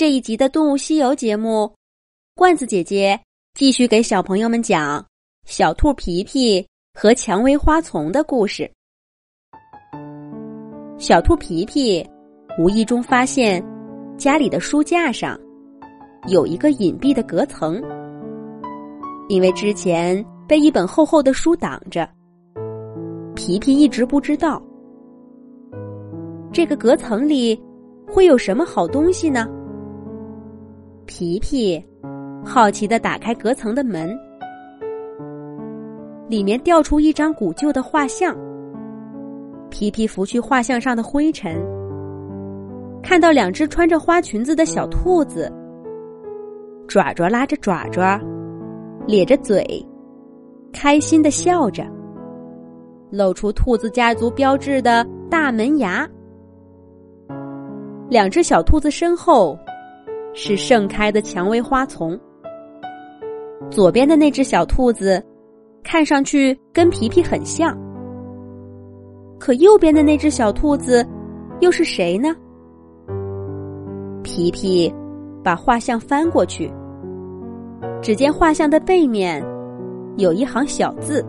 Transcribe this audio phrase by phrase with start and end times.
[0.00, 1.70] 这一集的《动物西游》节目，
[2.34, 3.20] 罐子姐姐
[3.52, 5.04] 继续给小朋友们讲
[5.44, 8.72] 小兔皮皮和蔷薇花丛的故事。
[10.96, 12.02] 小兔皮皮
[12.58, 13.62] 无意中发现
[14.16, 15.38] 家里的书架上
[16.28, 17.78] 有一个隐蔽的隔层，
[19.28, 22.08] 因为之前被一本厚厚的书挡着，
[23.34, 24.62] 皮皮一直不知道
[26.50, 27.54] 这个隔层里
[28.10, 29.46] 会有什么好东西呢？
[31.10, 31.84] 皮皮
[32.44, 34.16] 好奇的打开隔层的门，
[36.28, 38.32] 里面掉出一张古旧的画像。
[39.70, 41.60] 皮皮拂去画像上的灰尘，
[43.02, 45.52] 看到两只穿着花裙子的小兔子，
[46.86, 48.16] 爪爪拉着爪爪，
[49.04, 49.84] 咧着嘴，
[50.72, 51.84] 开心的笑着，
[53.10, 56.08] 露出兔子家族标志的大门牙。
[58.08, 59.58] 两只小兔子身后
[60.42, 62.18] 是盛开的蔷薇花丛。
[63.70, 65.22] 左边的那只小兔子，
[65.84, 67.76] 看上去跟皮皮很像。
[69.38, 71.06] 可右边的那只小兔子，
[71.60, 72.34] 又是谁呢？
[74.22, 74.90] 皮皮
[75.44, 76.72] 把画像翻过去，
[78.00, 79.44] 只见画像的背面
[80.16, 81.22] 有一行小字：“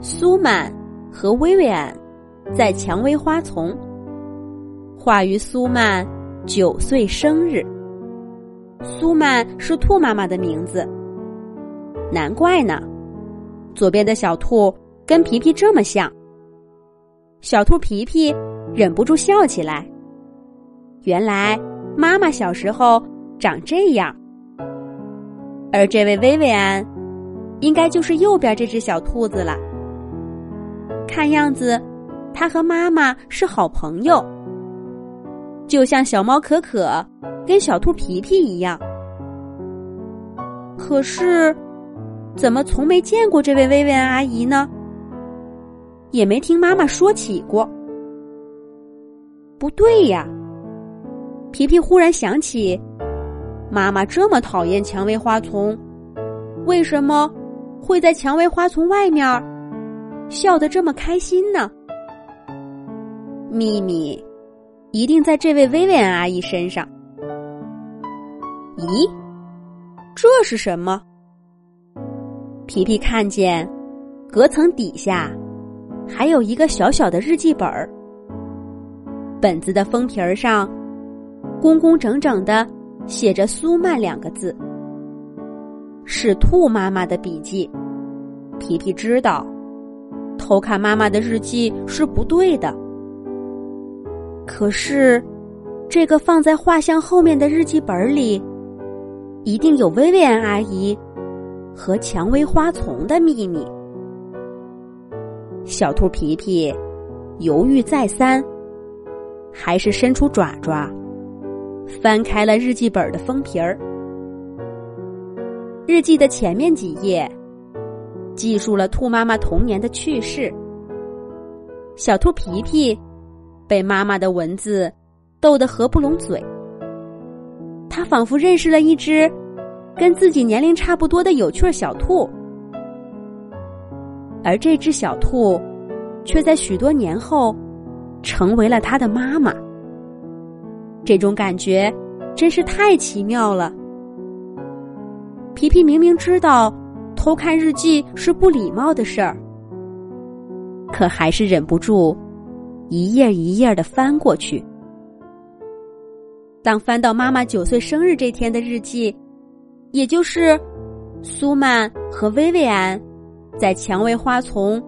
[0.00, 0.72] 苏曼
[1.10, 1.92] 和薇薇安
[2.54, 3.76] 在蔷薇花丛。”
[4.96, 6.06] 画于苏曼
[6.48, 7.62] 九岁生日。
[8.82, 10.88] 苏曼是兔妈妈的名字，
[12.10, 12.80] 难怪呢。
[13.74, 14.74] 左边的小兔。
[15.06, 16.12] 跟皮皮这么像，
[17.40, 18.30] 小兔皮皮
[18.74, 19.90] 忍不住笑起来。
[21.04, 21.58] 原来
[21.96, 23.02] 妈妈小时候
[23.38, 24.14] 长这样，
[25.72, 26.86] 而这位薇薇安，
[27.60, 29.56] 应该就是右边这只小兔子了。
[31.06, 31.80] 看样子，
[32.34, 34.22] 它和妈妈是好朋友，
[35.68, 37.04] 就像小猫可可
[37.46, 38.76] 跟小兔皮皮一样。
[40.76, 41.54] 可是，
[42.34, 44.68] 怎么从没见过这位薇薇安阿姨呢？
[46.10, 47.68] 也没听妈妈说起过。
[49.58, 50.26] 不对呀，
[51.52, 52.80] 皮皮忽然想起，
[53.70, 55.76] 妈妈这么讨厌蔷薇花丛，
[56.64, 57.30] 为什么
[57.82, 59.26] 会在蔷薇花丛外面
[60.30, 61.70] 笑得这么开心呢？
[63.50, 64.22] 秘密
[64.90, 66.88] 一定在这位薇薇安阿姨身上。
[68.78, 69.10] 咦，
[70.14, 71.00] 这是什么？
[72.66, 73.68] 皮皮看见
[74.30, 75.30] 隔层底下。
[76.10, 77.86] 还有一个小小的日记本儿，
[79.42, 80.66] 本子的封皮儿上
[81.60, 82.66] 工工整整的
[83.06, 84.56] 写着“苏曼”两个字，
[86.06, 87.70] 是兔妈妈的笔记。
[88.58, 89.46] 皮皮知道，
[90.38, 92.74] 偷看妈妈的日记是不对的。
[94.48, 95.22] 可是，
[95.90, 98.42] 这个放在画像后面的日记本里，
[99.44, 100.98] 一定有薇薇安阿姨
[101.76, 103.64] 和蔷薇花丛的秘密。
[105.64, 106.74] 小兔皮皮
[107.40, 108.42] 犹豫再三，
[109.52, 110.90] 还是伸出爪爪，
[112.02, 113.78] 翻开了日记本的封皮儿。
[115.86, 117.30] 日记的前面几页
[118.34, 120.52] 记述了兔妈妈童年的趣事。
[121.96, 122.98] 小兔皮皮
[123.68, 124.90] 被妈妈的文字
[125.40, 126.42] 逗得合不拢嘴，
[127.88, 129.30] 他仿佛认识了一只
[129.94, 132.28] 跟自己年龄差不多的有趣小兔。
[134.42, 135.60] 而这只小兔，
[136.24, 137.54] 却在许多年后，
[138.22, 139.52] 成为了他的妈妈。
[141.04, 141.92] 这种感觉
[142.34, 143.72] 真是太奇妙了。
[145.54, 146.72] 皮皮明明知道
[147.16, 149.36] 偷看日记是不礼貌的事儿，
[150.92, 152.16] 可还是忍不住
[152.88, 154.64] 一页一页的翻过去。
[156.62, 159.14] 当翻到妈妈九岁生日这天的日记，
[159.92, 160.58] 也就是
[161.22, 163.00] 苏曼和薇薇安。
[163.58, 164.80] 在蔷薇花丛，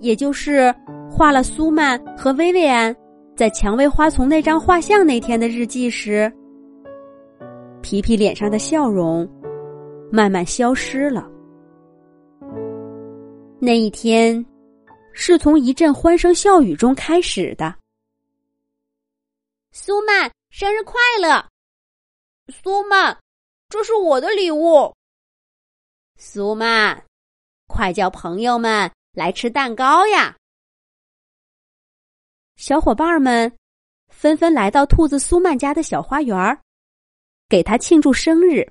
[0.00, 0.74] 也就是
[1.08, 2.94] 画了苏曼和薇薇安
[3.36, 6.32] 在蔷薇花丛那张画像那天的日记时，
[7.80, 9.28] 皮皮脸上的笑容
[10.10, 11.30] 慢慢消失了。
[13.60, 14.44] 那一天
[15.20, 17.74] 是从一阵欢声笑语中开始的。
[19.72, 21.44] 苏曼生日快乐！
[22.46, 23.18] 苏曼，
[23.68, 24.94] 这是我的礼物。
[26.16, 27.04] 苏曼。
[27.66, 30.36] 快叫朋友们来吃蛋糕呀！
[32.54, 33.52] 小伙伴们
[34.06, 36.62] 纷纷来到兔子苏曼家的小花园儿，
[37.48, 38.64] 给他庆祝生日。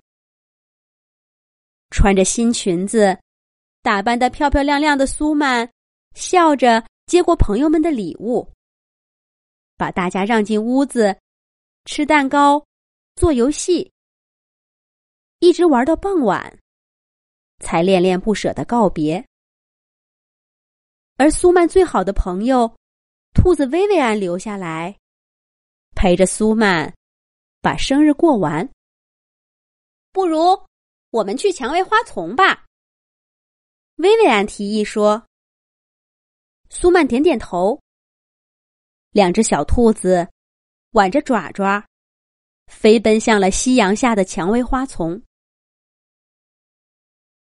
[1.91, 3.19] 穿着新裙子、
[3.81, 5.69] 打扮的漂漂亮亮的苏曼，
[6.17, 8.51] 笑着接过朋友们的礼物，
[9.77, 11.15] 把大家让进屋子，
[11.85, 12.65] 吃蛋糕、
[13.15, 13.91] 做游戏，
[15.39, 16.59] 一直玩到傍晚，
[17.59, 19.23] 才恋恋不舍的告别。
[21.17, 22.75] 而苏曼最好的朋友
[23.35, 24.97] 兔子薇薇安留下来，
[25.95, 26.91] 陪着苏曼
[27.61, 28.67] 把生日过完。
[30.11, 30.59] 不如
[31.11, 32.65] 我们去蔷薇花丛吧，
[33.97, 35.26] 薇薇安提议说。
[36.69, 37.79] 苏曼点点头。
[39.11, 40.27] 两只小兔子
[40.91, 41.85] 挽着爪爪，
[42.67, 45.21] 飞奔向了夕阳下的蔷薇花丛。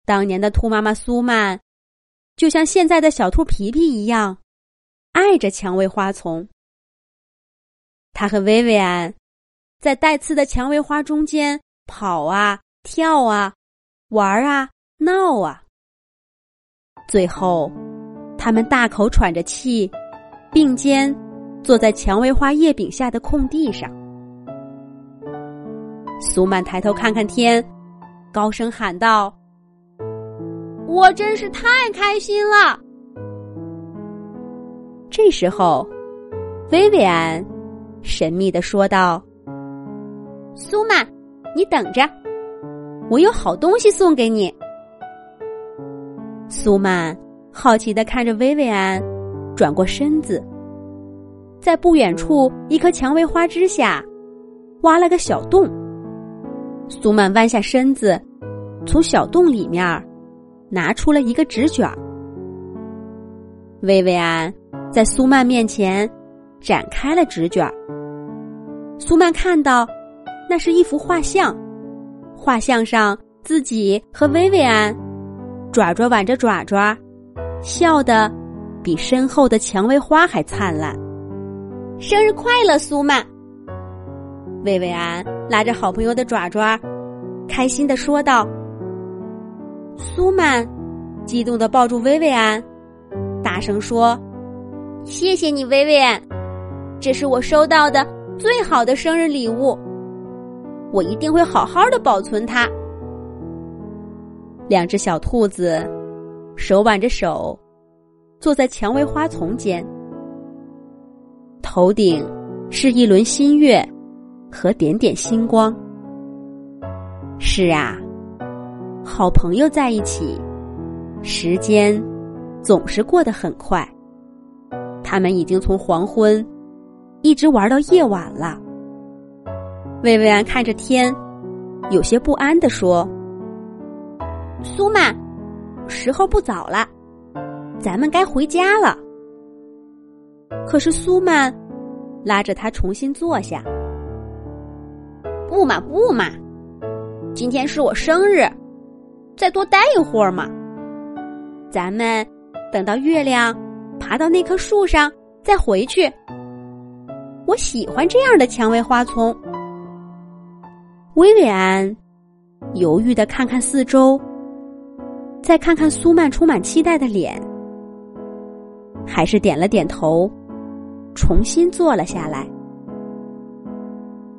[0.05, 1.61] 当年的兔妈妈苏曼。
[2.35, 4.39] 就像现在的小兔皮皮一样，
[5.13, 6.49] 爱着蔷薇花丛。
[8.15, 9.15] 他和薇薇安
[9.81, 13.55] 在带刺的蔷薇花中间跑啊跳啊，
[14.09, 15.63] 玩啊闹啊。
[17.07, 17.71] 最后，
[18.45, 19.89] 他们大口喘着气，
[20.51, 21.15] 并肩
[21.63, 23.89] 坐在蔷薇花叶柄下的空地上。
[26.21, 27.65] 苏曼抬头看看天，
[28.33, 29.33] 高声喊道。
[30.89, 32.77] 我真是太开心了。
[35.09, 35.89] 这时候，
[36.73, 37.45] 薇薇安
[38.03, 39.23] 神秘的说道
[40.57, 41.07] ：“苏曼，
[41.55, 42.03] 你等着，
[43.09, 44.53] 我有好东西送给你。”
[46.51, 47.17] 苏曼
[47.53, 49.03] 好奇的看着薇薇安，
[49.55, 50.43] 转过身子，
[51.61, 54.03] 在不远处一棵蔷薇花枝下
[54.83, 55.71] 挖了个小洞。
[56.89, 58.21] 苏曼弯下身子，
[58.87, 60.03] 从小洞里面。
[60.75, 61.87] 拿出了一个纸卷
[63.83, 64.51] 薇薇安
[64.91, 66.11] 在苏曼面前
[66.63, 67.71] 展开了纸卷
[68.99, 69.87] 苏曼看到，
[70.49, 71.55] 那是一幅画像，
[72.35, 74.97] 画像上自己和薇薇安
[75.71, 76.97] 爪爪挽着爪爪，
[77.63, 78.31] 笑得
[78.83, 80.95] 比身后的蔷薇花还灿烂。
[81.99, 83.25] 生日快乐，苏曼！
[84.65, 86.79] 薇薇安拉着好朋友的爪爪，
[87.49, 88.47] 开心的说道。
[89.97, 90.67] 苏曼
[91.25, 92.63] 激动的抱住薇薇安，
[93.43, 94.19] 大声说
[95.05, 96.21] ：“谢谢你，薇薇安，
[96.99, 98.05] 这是我收到的
[98.37, 99.79] 最好的生日礼物，
[100.93, 102.69] 我一定会好好的保存它。”
[104.69, 105.89] 两只小兔子
[106.57, 107.59] 手挽着手，
[108.39, 109.85] 坐在蔷薇花丛间，
[111.63, 112.25] 头顶
[112.71, 113.83] 是一轮新月
[114.51, 115.75] 和点点星光。
[117.39, 117.99] 是啊。
[119.05, 120.41] 好朋友在一起，
[121.23, 122.01] 时间
[122.63, 123.87] 总是过得很快。
[125.03, 126.47] 他们已经从黄昏
[127.21, 128.61] 一直玩到夜晚了。
[130.05, 131.13] 薇薇安看着天，
[131.91, 133.07] 有些不安的说
[134.63, 135.13] ：“苏曼，
[135.93, 136.89] 时候不早了，
[137.79, 138.99] 咱们该回家了。”
[140.67, 141.55] 可是苏曼
[142.25, 143.63] 拉着他重新坐下
[145.49, 146.31] ：“不嘛不嘛，
[147.35, 148.45] 今天是我生日。”
[149.35, 150.47] 再多待一会儿嘛，
[151.71, 152.25] 咱们
[152.71, 153.57] 等到月亮
[153.99, 155.11] 爬到那棵树上
[155.43, 156.11] 再回去。
[157.47, 159.35] 我喜欢这样的蔷薇花丛。
[161.15, 161.97] 薇薇安
[162.75, 164.21] 犹豫的看看四周，
[165.43, 167.41] 再看看苏曼充满期待的脸，
[169.05, 170.31] 还是点了点头，
[171.15, 172.49] 重新坐了下来。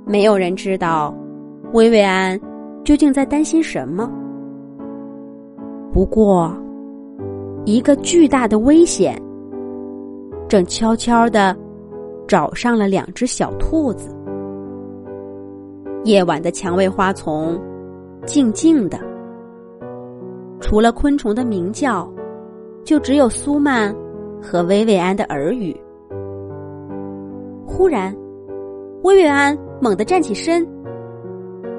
[0.06, 1.14] 没有人知道
[1.74, 2.40] 薇薇安
[2.84, 4.10] 究竟在担心什么。
[5.92, 6.56] 不过，
[7.66, 9.22] 一个巨大的危险
[10.48, 11.56] 正悄悄的
[12.28, 14.16] 找上了两只小兔子。
[16.06, 17.60] 夜晚的蔷薇花丛
[18.26, 19.00] 静静的，
[20.74, 22.12] 除了昆虫的鸣叫，
[22.84, 23.96] 就只有苏曼
[24.42, 25.80] 和薇薇安的耳语。
[27.64, 28.12] 忽然，
[29.04, 30.68] 薇薇安猛地站起身，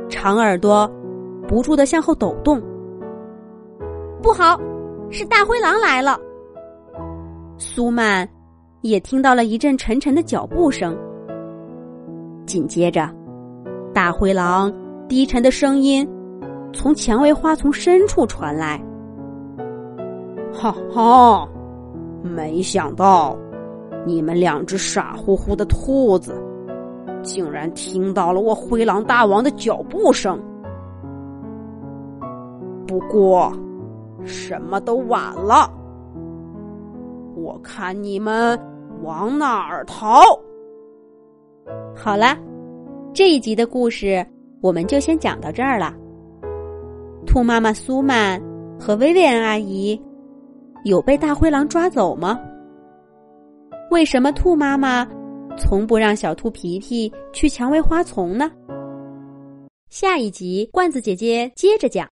[0.09, 0.89] 长耳朵
[1.49, 2.63] 不住的向后抖动。
[4.23, 4.57] 不好，
[5.11, 6.17] 是大灰狼来了。
[7.59, 8.29] 苏曼
[8.83, 10.97] 也听到了一阵沉沉的脚步声，
[12.47, 13.11] 紧接着，
[13.93, 14.73] 大灰狼
[15.09, 16.09] 低沉的声音
[16.75, 18.79] 从蔷薇花丛深处传来
[20.53, 21.49] ：“哈哈，
[22.23, 23.37] 没想到
[24.05, 26.43] 你们两只傻乎乎的兔子，
[27.23, 30.39] 竟然听到了我灰狼大王的脚步声。
[32.87, 33.53] 不过。”
[34.27, 35.71] 什么都晚了，
[37.37, 38.59] 我看你们
[39.03, 40.23] 往哪儿逃？
[41.95, 42.35] 好了，
[43.13, 44.27] 这一集的故事
[44.63, 45.93] 我们就先讲到这儿了。
[47.27, 48.41] 兔妈妈苏曼
[48.79, 50.01] 和薇薇安阿姨
[50.85, 52.39] 有被大灰狼抓走吗？
[53.91, 55.07] 为什么兔妈妈
[55.59, 58.51] 从不让小兔皮皮去蔷薇花丛呢？
[59.91, 62.03] 下一集，罐子姐姐接着讲。